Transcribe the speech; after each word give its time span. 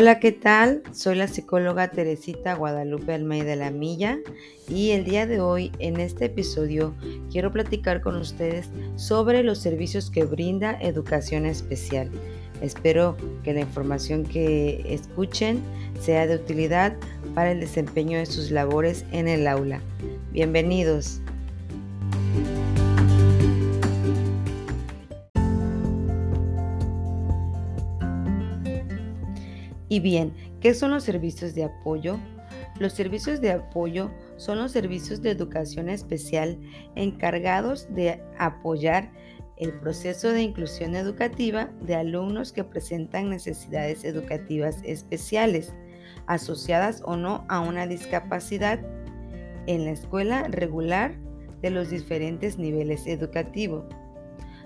Hola, 0.00 0.20
¿qué 0.20 0.30
tal? 0.30 0.84
Soy 0.92 1.16
la 1.16 1.26
psicóloga 1.26 1.90
Teresita 1.90 2.54
Guadalupe 2.54 3.12
Almeida 3.12 3.56
La 3.56 3.72
Milla 3.72 4.20
y 4.68 4.90
el 4.90 5.04
día 5.04 5.26
de 5.26 5.40
hoy 5.40 5.72
en 5.80 5.98
este 5.98 6.26
episodio 6.26 6.94
quiero 7.32 7.50
platicar 7.50 8.00
con 8.00 8.14
ustedes 8.14 8.68
sobre 8.94 9.42
los 9.42 9.58
servicios 9.58 10.08
que 10.08 10.24
brinda 10.24 10.78
Educación 10.80 11.46
Especial. 11.46 12.12
Espero 12.62 13.16
que 13.42 13.54
la 13.54 13.62
información 13.62 14.22
que 14.22 14.84
escuchen 14.86 15.60
sea 16.00 16.28
de 16.28 16.36
utilidad 16.36 16.96
para 17.34 17.50
el 17.50 17.58
desempeño 17.58 18.18
de 18.18 18.26
sus 18.26 18.52
labores 18.52 19.04
en 19.10 19.26
el 19.26 19.48
aula. 19.48 19.80
Bienvenidos. 20.30 21.20
Bien, 30.00 30.32
¿qué 30.60 30.74
son 30.74 30.90
los 30.92 31.04
servicios 31.04 31.54
de 31.54 31.64
apoyo? 31.64 32.18
Los 32.78 32.92
servicios 32.92 33.40
de 33.40 33.52
apoyo 33.52 34.10
son 34.36 34.58
los 34.58 34.72
servicios 34.72 35.22
de 35.22 35.30
educación 35.30 35.88
especial 35.88 36.58
encargados 36.94 37.92
de 37.94 38.22
apoyar 38.38 39.10
el 39.56 39.72
proceso 39.72 40.30
de 40.30 40.42
inclusión 40.42 40.94
educativa 40.94 41.70
de 41.82 41.96
alumnos 41.96 42.52
que 42.52 42.62
presentan 42.62 43.30
necesidades 43.30 44.04
educativas 44.04 44.80
especiales, 44.84 45.74
asociadas 46.26 47.02
o 47.04 47.16
no 47.16 47.44
a 47.48 47.60
una 47.60 47.86
discapacidad, 47.86 48.80
en 49.66 49.84
la 49.84 49.90
escuela 49.90 50.44
regular 50.44 51.14
de 51.60 51.70
los 51.70 51.90
diferentes 51.90 52.56
niveles 52.56 53.06
educativos. 53.06 53.84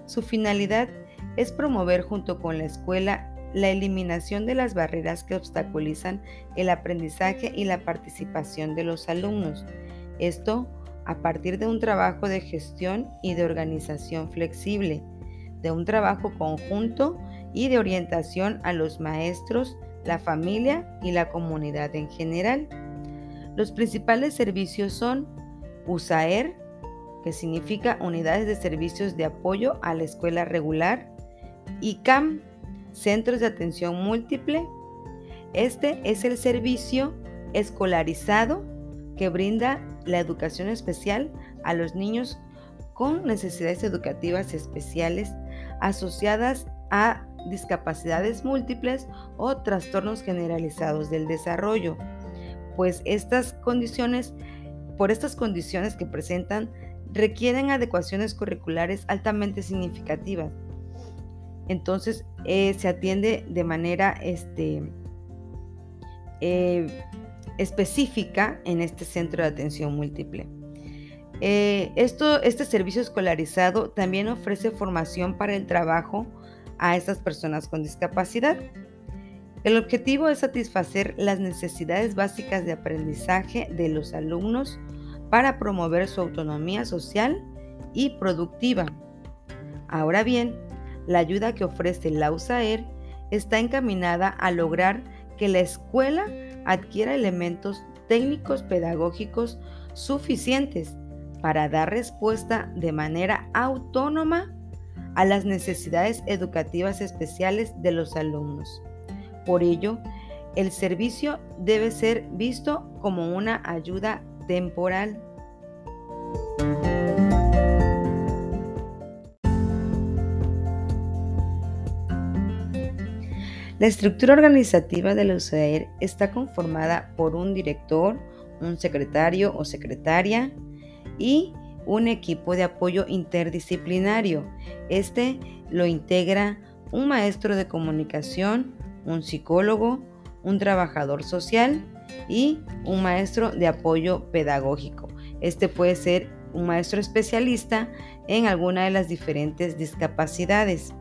Su 0.06 0.22
finalidad 0.22 0.88
es 1.36 1.50
promover 1.50 2.02
junto 2.02 2.38
con 2.38 2.58
la 2.58 2.64
escuela 2.64 3.31
la 3.54 3.68
eliminación 3.68 4.46
de 4.46 4.54
las 4.54 4.74
barreras 4.74 5.24
que 5.24 5.34
obstaculizan 5.34 6.22
el 6.56 6.70
aprendizaje 6.70 7.52
y 7.54 7.64
la 7.64 7.84
participación 7.84 8.74
de 8.74 8.84
los 8.84 9.08
alumnos. 9.08 9.64
Esto 10.18 10.68
a 11.04 11.16
partir 11.18 11.58
de 11.58 11.66
un 11.66 11.80
trabajo 11.80 12.28
de 12.28 12.40
gestión 12.40 13.08
y 13.22 13.34
de 13.34 13.44
organización 13.44 14.30
flexible, 14.30 15.02
de 15.60 15.70
un 15.70 15.84
trabajo 15.84 16.32
conjunto 16.38 17.18
y 17.52 17.68
de 17.68 17.78
orientación 17.78 18.60
a 18.62 18.72
los 18.72 19.00
maestros, 19.00 19.76
la 20.04 20.18
familia 20.18 20.98
y 21.02 21.12
la 21.12 21.28
comunidad 21.30 21.94
en 21.94 22.08
general. 22.10 22.68
Los 23.56 23.72
principales 23.72 24.34
servicios 24.34 24.92
son 24.92 25.26
USAER, 25.86 26.56
que 27.22 27.32
significa 27.32 27.98
Unidades 28.00 28.46
de 28.46 28.56
Servicios 28.56 29.16
de 29.16 29.26
Apoyo 29.26 29.78
a 29.82 29.94
la 29.94 30.04
Escuela 30.04 30.44
Regular, 30.44 31.08
y 31.80 31.96
CAM, 31.96 32.40
Centros 32.92 33.40
de 33.40 33.46
Atención 33.46 34.02
Múltiple. 34.02 34.66
Este 35.52 36.00
es 36.04 36.24
el 36.24 36.36
servicio 36.36 37.14
escolarizado 37.52 38.64
que 39.16 39.28
brinda 39.28 39.80
la 40.04 40.18
educación 40.18 40.68
especial 40.68 41.30
a 41.64 41.74
los 41.74 41.94
niños 41.94 42.38
con 42.94 43.24
necesidades 43.24 43.82
educativas 43.84 44.54
especiales 44.54 45.30
asociadas 45.80 46.66
a 46.90 47.26
discapacidades 47.50 48.44
múltiples 48.44 49.08
o 49.36 49.56
trastornos 49.58 50.22
generalizados 50.22 51.10
del 51.10 51.26
desarrollo. 51.26 51.96
Pues 52.76 53.02
estas 53.04 53.54
condiciones, 53.54 54.32
por 54.96 55.10
estas 55.10 55.36
condiciones 55.36 55.96
que 55.96 56.06
presentan, 56.06 56.70
requieren 57.12 57.70
adecuaciones 57.70 58.34
curriculares 58.34 59.04
altamente 59.08 59.62
significativas 59.62 60.52
entonces 61.72 62.24
eh, 62.44 62.74
se 62.78 62.88
atiende 62.88 63.44
de 63.48 63.64
manera 63.64 64.12
este, 64.22 64.82
eh, 66.40 66.86
específica 67.58 68.60
en 68.64 68.80
este 68.80 69.04
centro 69.04 69.42
de 69.42 69.48
atención 69.48 69.94
múltiple. 69.96 70.48
Eh, 71.40 71.92
esto, 71.96 72.40
este 72.42 72.64
servicio 72.64 73.02
escolarizado 73.02 73.90
también 73.90 74.28
ofrece 74.28 74.70
formación 74.70 75.36
para 75.36 75.56
el 75.56 75.66
trabajo 75.66 76.26
a 76.78 76.96
estas 76.96 77.18
personas 77.18 77.68
con 77.68 77.82
discapacidad. 77.82 78.56
El 79.64 79.76
objetivo 79.76 80.28
es 80.28 80.40
satisfacer 80.40 81.14
las 81.16 81.40
necesidades 81.40 82.14
básicas 82.14 82.64
de 82.64 82.72
aprendizaje 82.72 83.68
de 83.72 83.88
los 83.88 84.14
alumnos 84.14 84.78
para 85.30 85.58
promover 85.58 86.08
su 86.08 86.20
autonomía 86.20 86.84
social 86.84 87.42
y 87.94 88.10
productiva. 88.18 88.86
Ahora 89.88 90.24
bien, 90.24 90.56
la 91.06 91.20
ayuda 91.20 91.54
que 91.54 91.64
ofrece 91.64 92.10
la 92.10 92.32
USAER 92.32 92.84
está 93.30 93.58
encaminada 93.58 94.28
a 94.28 94.50
lograr 94.50 95.02
que 95.36 95.48
la 95.48 95.60
escuela 95.60 96.26
adquiera 96.64 97.14
elementos 97.14 97.82
técnicos 98.08 98.62
pedagógicos 98.62 99.58
suficientes 99.94 100.96
para 101.40 101.68
dar 101.68 101.90
respuesta 101.90 102.70
de 102.76 102.92
manera 102.92 103.48
autónoma 103.52 104.54
a 105.14 105.24
las 105.24 105.44
necesidades 105.44 106.22
educativas 106.26 107.00
especiales 107.00 107.74
de 107.82 107.92
los 107.92 108.16
alumnos. 108.16 108.82
Por 109.44 109.62
ello, 109.62 109.98
el 110.56 110.70
servicio 110.70 111.38
debe 111.58 111.90
ser 111.90 112.24
visto 112.32 112.88
como 113.00 113.34
una 113.34 113.62
ayuda 113.64 114.22
temporal. 114.46 115.20
La 123.82 123.88
estructura 123.88 124.34
organizativa 124.34 125.16
de 125.16 125.24
la 125.24 125.34
USAER 125.34 125.88
está 125.98 126.30
conformada 126.30 127.12
por 127.16 127.34
un 127.34 127.52
director, 127.52 128.16
un 128.60 128.78
secretario 128.78 129.52
o 129.56 129.64
secretaria 129.64 130.52
y 131.18 131.52
un 131.84 132.06
equipo 132.06 132.54
de 132.54 132.62
apoyo 132.62 133.06
interdisciplinario. 133.08 134.46
Este 134.88 135.40
lo 135.68 135.84
integra 135.84 136.60
un 136.92 137.08
maestro 137.08 137.56
de 137.56 137.66
comunicación, 137.66 138.72
un 139.04 139.24
psicólogo, 139.24 140.00
un 140.44 140.60
trabajador 140.60 141.24
social 141.24 141.84
y 142.28 142.60
un 142.84 143.02
maestro 143.02 143.50
de 143.50 143.66
apoyo 143.66 144.30
pedagógico. 144.30 145.08
Este 145.40 145.68
puede 145.68 145.96
ser 145.96 146.30
un 146.52 146.66
maestro 146.66 147.00
especialista 147.00 147.90
en 148.28 148.46
alguna 148.46 148.84
de 148.84 148.90
las 148.90 149.08
diferentes 149.08 149.76
discapacidades. 149.76 150.94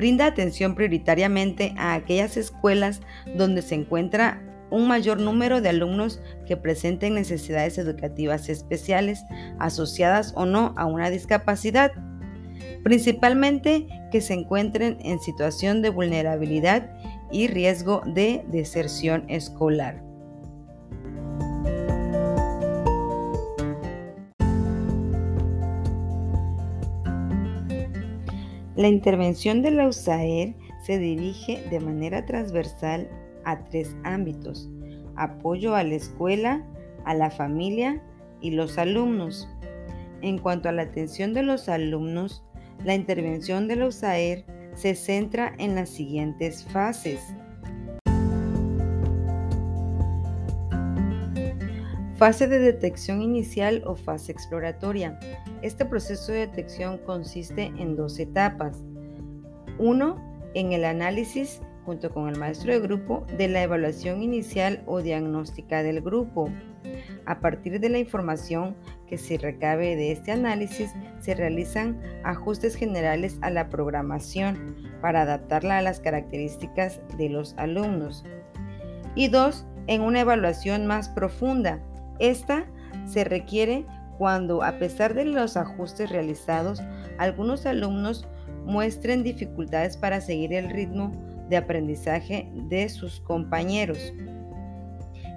Brinda 0.00 0.24
atención 0.24 0.74
prioritariamente 0.76 1.74
a 1.76 1.92
aquellas 1.92 2.38
escuelas 2.38 3.02
donde 3.36 3.60
se 3.60 3.74
encuentra 3.74 4.42
un 4.70 4.88
mayor 4.88 5.20
número 5.20 5.60
de 5.60 5.68
alumnos 5.68 6.22
que 6.46 6.56
presenten 6.56 7.12
necesidades 7.12 7.76
educativas 7.76 8.48
especiales 8.48 9.22
asociadas 9.58 10.32
o 10.36 10.46
no 10.46 10.72
a 10.78 10.86
una 10.86 11.10
discapacidad, 11.10 11.92
principalmente 12.82 13.88
que 14.10 14.22
se 14.22 14.32
encuentren 14.32 14.96
en 15.02 15.20
situación 15.20 15.82
de 15.82 15.90
vulnerabilidad 15.90 16.90
y 17.30 17.48
riesgo 17.48 18.00
de 18.06 18.42
deserción 18.50 19.26
escolar. 19.28 20.09
La 28.80 28.88
intervención 28.88 29.60
de 29.60 29.72
la 29.72 29.88
USAER 29.88 30.54
se 30.86 30.98
dirige 30.98 31.62
de 31.68 31.80
manera 31.80 32.24
transversal 32.24 33.10
a 33.44 33.62
tres 33.66 33.94
ámbitos, 34.04 34.70
apoyo 35.16 35.74
a 35.74 35.84
la 35.84 35.96
escuela, 35.96 36.66
a 37.04 37.12
la 37.12 37.30
familia 37.30 38.02
y 38.40 38.52
los 38.52 38.78
alumnos. 38.78 39.46
En 40.22 40.38
cuanto 40.38 40.70
a 40.70 40.72
la 40.72 40.80
atención 40.80 41.34
de 41.34 41.42
los 41.42 41.68
alumnos, 41.68 42.42
la 42.82 42.94
intervención 42.94 43.68
de 43.68 43.76
la 43.76 43.88
USAER 43.88 44.46
se 44.74 44.94
centra 44.94 45.52
en 45.58 45.74
las 45.74 45.90
siguientes 45.90 46.64
fases. 46.64 47.20
Fase 52.20 52.48
de 52.48 52.58
detección 52.58 53.22
inicial 53.22 53.82
o 53.86 53.96
fase 53.96 54.30
exploratoria. 54.30 55.18
Este 55.62 55.86
proceso 55.86 56.32
de 56.32 56.40
detección 56.40 56.98
consiste 56.98 57.72
en 57.78 57.96
dos 57.96 58.18
etapas. 58.18 58.84
Uno, 59.78 60.20
en 60.52 60.74
el 60.74 60.84
análisis 60.84 61.62
junto 61.86 62.12
con 62.12 62.28
el 62.28 62.36
maestro 62.36 62.74
de 62.74 62.80
grupo 62.80 63.24
de 63.38 63.48
la 63.48 63.62
evaluación 63.62 64.22
inicial 64.22 64.82
o 64.84 65.00
diagnóstica 65.00 65.82
del 65.82 66.02
grupo. 66.02 66.50
A 67.24 67.40
partir 67.40 67.80
de 67.80 67.88
la 67.88 67.96
información 67.96 68.76
que 69.08 69.16
se 69.16 69.38
recabe 69.38 69.96
de 69.96 70.12
este 70.12 70.32
análisis, 70.32 70.92
se 71.20 71.34
realizan 71.34 72.02
ajustes 72.24 72.74
generales 72.74 73.38
a 73.40 73.48
la 73.48 73.70
programación 73.70 74.76
para 75.00 75.22
adaptarla 75.22 75.78
a 75.78 75.82
las 75.82 76.00
características 76.00 77.00
de 77.16 77.30
los 77.30 77.54
alumnos. 77.56 78.26
Y 79.14 79.28
dos, 79.28 79.64
en 79.86 80.02
una 80.02 80.20
evaluación 80.20 80.86
más 80.86 81.08
profunda, 81.08 81.80
esta 82.20 82.66
se 83.06 83.24
requiere 83.24 83.86
cuando, 84.18 84.62
a 84.62 84.78
pesar 84.78 85.14
de 85.14 85.24
los 85.24 85.56
ajustes 85.56 86.10
realizados, 86.10 86.82
algunos 87.18 87.66
alumnos 87.66 88.28
muestren 88.64 89.22
dificultades 89.22 89.96
para 89.96 90.20
seguir 90.20 90.52
el 90.52 90.70
ritmo 90.70 91.12
de 91.48 91.56
aprendizaje 91.56 92.50
de 92.68 92.88
sus 92.88 93.20
compañeros. 93.20 94.12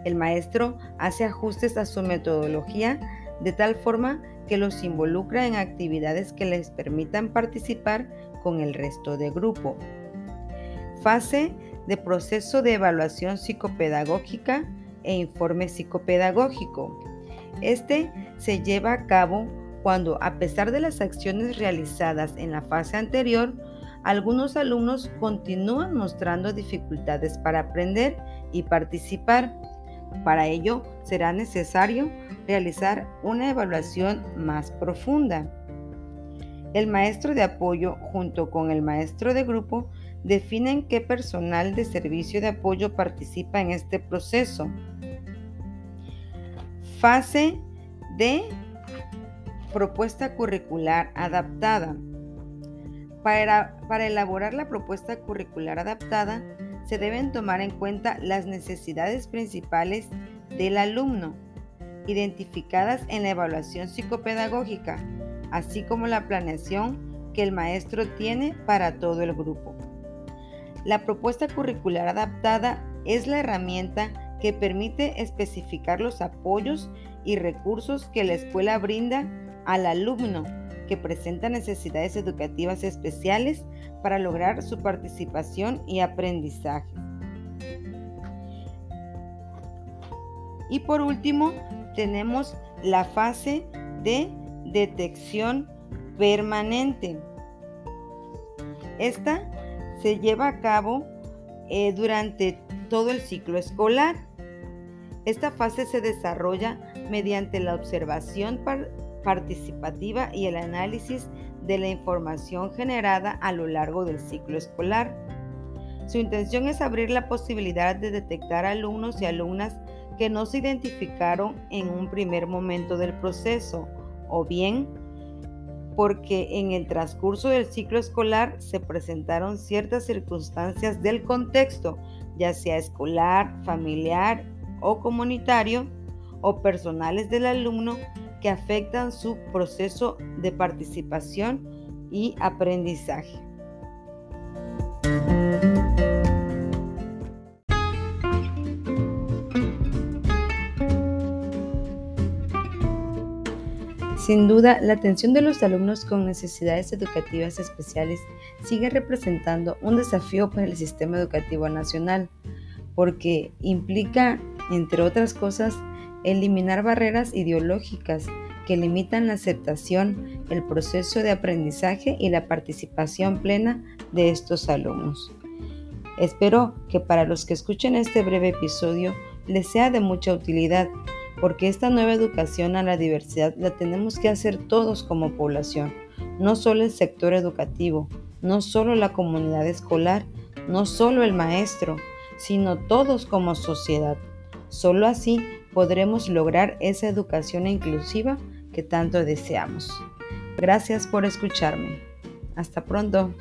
El 0.04 0.16
maestro 0.16 0.78
hace 1.00 1.24
ajustes 1.24 1.78
a 1.78 1.86
su 1.86 2.02
metodología 2.02 3.00
de 3.40 3.54
tal 3.54 3.76
forma 3.76 4.22
que 4.48 4.58
los 4.58 4.84
involucra 4.84 5.48
en 5.48 5.56
actividades 5.56 6.34
que 6.34 6.46
les 6.46 6.70
permitan 6.70 7.30
participar 7.30 8.10
con 8.44 8.60
el 8.60 8.74
resto 8.74 9.18
del 9.18 9.32
grupo. 9.32 9.78
Fase 11.02 11.54
de 11.88 11.98
proceso 11.98 12.62
de 12.62 12.74
evaluación 12.74 13.38
psicopedagógica 13.38 14.66
e 15.04 15.16
informe 15.16 15.68
psicopedagógico. 15.68 17.00
Este 17.62 18.12
se 18.38 18.62
lleva 18.64 18.94
a 18.94 19.08
cabo 19.08 19.48
cuando, 19.84 20.18
a 20.22 20.40
pesar 20.40 20.72
de 20.72 20.80
las 20.80 21.02
acciones 21.02 21.58
realizadas 21.58 22.34
en 22.38 22.52
la 22.52 22.62
fase 22.62 22.98
anterior, 22.98 23.54
algunos 24.04 24.58
alumnos 24.58 25.10
continúan 25.20 25.94
mostrando 25.94 26.52
dificultades 26.52 27.38
para 27.38 27.60
aprender 27.60 28.18
y 28.52 28.64
participar. 28.64 29.54
Para 30.24 30.48
ello, 30.48 30.84
será 31.04 31.32
necesario 31.34 32.10
realizar 32.48 33.08
una 33.24 33.50
evaluación 33.50 34.24
más 34.38 34.72
profunda. 34.72 35.50
El 36.74 36.88
maestro 36.88 37.34
de 37.34 37.44
apoyo 37.44 37.98
junto 38.12 38.50
con 38.50 38.72
el 38.72 38.82
maestro 38.82 39.34
de 39.34 39.44
grupo 39.44 39.90
definen 40.24 40.88
qué 40.88 41.02
personal 41.02 41.76
de 41.76 41.86
servicio 41.86 42.42
de 42.42 42.48
apoyo 42.48 42.96
participa 42.96 43.62
en 43.62 43.72
este 43.72 44.00
proceso. 44.00 44.70
Fase 47.04 47.60
de 48.16 48.46
propuesta 49.74 50.38
curricular 50.38 51.12
adaptada. 51.16 51.98
Para, 53.22 53.76
para, 53.90 54.08
elaborar 54.08 54.54
la 54.54 54.70
propuesta 54.70 55.20
curricular 55.20 55.80
adaptada, 55.80 56.42
se 56.86 56.98
deben 56.98 57.34
tomar 57.34 57.60
en 57.60 57.72
cuenta 57.72 58.18
las 58.22 58.46
necesidades 58.46 59.28
principales 59.28 60.08
del 60.58 60.78
alumno, 60.78 61.36
identificadas 62.08 63.02
en 63.10 63.24
la 63.24 63.32
evaluación 63.32 63.90
psicopedagógica, 63.90 64.96
así 65.52 65.84
como 65.84 66.08
la 66.08 66.30
planeación 66.30 67.34
que 67.34 67.44
el 67.44 67.52
maestro 67.52 68.08
tiene 68.16 68.56
para 68.66 69.00
todo 69.00 69.24
el 69.24 69.34
grupo. 69.34 69.76
La 70.86 71.00
propuesta 71.00 71.50
curricular 71.50 72.08
adaptada 72.08 72.82
es 73.04 73.28
la 73.28 73.42
herramienta 73.42 74.33
que 74.44 74.52
permite 74.52 75.22
especificar 75.22 76.02
los 76.02 76.22
apoyos 76.22 76.90
y 77.24 77.38
recursos 77.38 78.08
que 78.08 78.26
la 78.26 78.34
escuela 78.34 78.78
brinda 78.78 79.26
al 79.66 79.86
alumno 79.86 80.44
que 80.90 80.98
presenta 80.98 81.48
necesidades 81.48 82.18
educativas 82.18 82.84
especiales 82.84 83.64
para 84.02 84.20
lograr 84.20 84.62
su 84.62 84.78
participación 84.78 85.82
y 85.88 86.02
aprendizaje. 86.02 86.94
Y 90.70 90.82
por 90.82 91.00
último, 91.00 91.54
tenemos 91.96 92.58
la 92.84 93.06
fase 93.06 93.66
de 94.04 94.30
detección 94.66 95.70
permanente. 96.18 97.18
Esta 99.00 99.50
se 100.02 100.20
lleva 100.20 100.50
a 100.50 100.60
cabo 100.60 101.06
eh, 101.70 101.94
durante 101.94 102.60
todo 102.90 103.10
el 103.10 103.22
ciclo 103.22 103.58
escolar. 103.58 104.33
Esta 105.26 105.52
fase 105.52 105.86
se 105.86 106.02
desarrolla 106.02 106.78
mediante 107.10 107.60
la 107.60 107.76
observación 107.76 108.60
participativa 109.24 110.30
y 110.34 110.48
el 110.48 110.58
análisis 110.58 111.30
de 111.66 111.78
la 111.78 111.88
información 111.88 112.74
generada 112.74 113.32
a 113.42 113.54
lo 113.54 113.68
largo 113.68 114.04
del 114.04 114.20
ciclo 114.20 114.58
escolar. 114.58 115.16
Su 116.08 116.18
intención 116.18 116.68
es 116.68 116.82
abrir 116.82 117.10
la 117.10 117.30
posibilidad 117.30 117.96
de 117.96 118.12
detectar 118.12 118.66
alumnos 118.66 119.22
y 119.22 119.26
alumnas 119.26 119.78
que 120.18 120.30
no 120.30 120.46
se 120.46 120.58
identificaron 120.58 121.56
en 121.72 121.90
un 121.90 122.10
primer 122.10 122.46
momento 122.46 122.98
del 122.98 123.14
proceso 123.14 123.88
o 124.30 124.44
bien 124.44 124.88
porque 125.96 126.60
en 126.60 126.72
el 126.72 126.88
transcurso 126.88 127.50
del 127.50 127.66
ciclo 127.66 128.00
escolar 128.00 128.56
se 128.60 128.80
presentaron 128.80 129.58
ciertas 129.58 130.06
circunstancias 130.06 131.02
del 131.02 131.24
contexto, 131.24 131.98
ya 132.38 132.54
sea 132.54 132.78
escolar, 132.78 133.56
familiar 133.64 134.44
o 134.84 135.00
comunitario, 135.00 135.88
o 136.42 136.62
personales 136.62 137.30
del 137.30 137.48
alumno 137.48 137.98
que 138.42 138.50
afectan 138.50 139.12
su 139.12 139.38
proceso 139.52 140.18
de 140.42 140.52
participación 140.52 141.66
y 142.12 142.36
aprendizaje. 142.40 143.40
Sin 154.26 154.48
duda, 154.48 154.80
la 154.82 154.94
atención 154.94 155.34
de 155.34 155.42
los 155.42 155.64
alumnos 155.64 156.06
con 156.06 156.26
necesidades 156.26 156.94
educativas 156.94 157.60
especiales 157.60 158.22
sigue 158.64 158.90
representando 158.90 159.76
un 159.82 159.98
desafío 159.98 160.50
para 160.50 160.64
el 160.64 160.78
sistema 160.78 161.18
educativo 161.18 161.68
nacional, 161.68 162.30
porque 162.96 163.52
implica, 163.60 164.40
entre 164.72 165.02
otras 165.02 165.34
cosas, 165.34 165.76
eliminar 166.24 166.84
barreras 166.84 167.34
ideológicas 167.34 168.28
que 168.66 168.78
limitan 168.78 169.28
la 169.28 169.34
aceptación, 169.34 170.44
el 170.50 170.64
proceso 170.64 171.22
de 171.22 171.32
aprendizaje 171.32 172.16
y 172.20 172.30
la 172.30 172.48
participación 172.48 173.40
plena 173.40 173.84
de 174.12 174.30
estos 174.30 174.70
alumnos. 174.70 175.32
Espero 176.18 176.76
que 176.90 177.00
para 177.00 177.26
los 177.26 177.46
que 177.46 177.54
escuchen 177.54 177.96
este 177.96 178.22
breve 178.22 178.50
episodio 178.50 179.14
les 179.48 179.68
sea 179.68 179.90
de 179.90 180.00
mucha 180.00 180.34
utilidad 180.34 180.88
porque 181.42 181.68
esta 181.68 181.90
nueva 181.90 182.14
educación 182.14 182.76
a 182.76 182.84
la 182.84 182.96
diversidad 182.98 183.54
la 183.58 183.72
tenemos 183.72 184.18
que 184.20 184.30
hacer 184.30 184.58
todos 184.58 185.04
como 185.04 185.32
población, 185.32 185.94
no 186.40 186.56
solo 186.56 186.84
el 186.84 186.92
sector 186.92 187.34
educativo, 187.34 188.08
no 188.42 188.62
solo 188.62 188.96
la 188.96 189.12
comunidad 189.12 189.68
escolar, 189.68 190.26
no 190.68 190.86
solo 190.86 191.24
el 191.24 191.34
maestro, 191.34 191.98
sino 192.38 192.78
todos 192.78 193.26
como 193.26 193.56
sociedad. 193.56 194.18
Solo 194.74 195.06
así 195.06 195.40
podremos 195.72 196.30
lograr 196.30 196.78
esa 196.80 197.08
educación 197.08 197.68
inclusiva 197.68 198.40
que 198.74 198.82
tanto 198.82 199.24
deseamos. 199.24 199.94
Gracias 200.58 201.06
por 201.06 201.26
escucharme. 201.26 202.00
Hasta 202.56 202.84
pronto. 202.84 203.36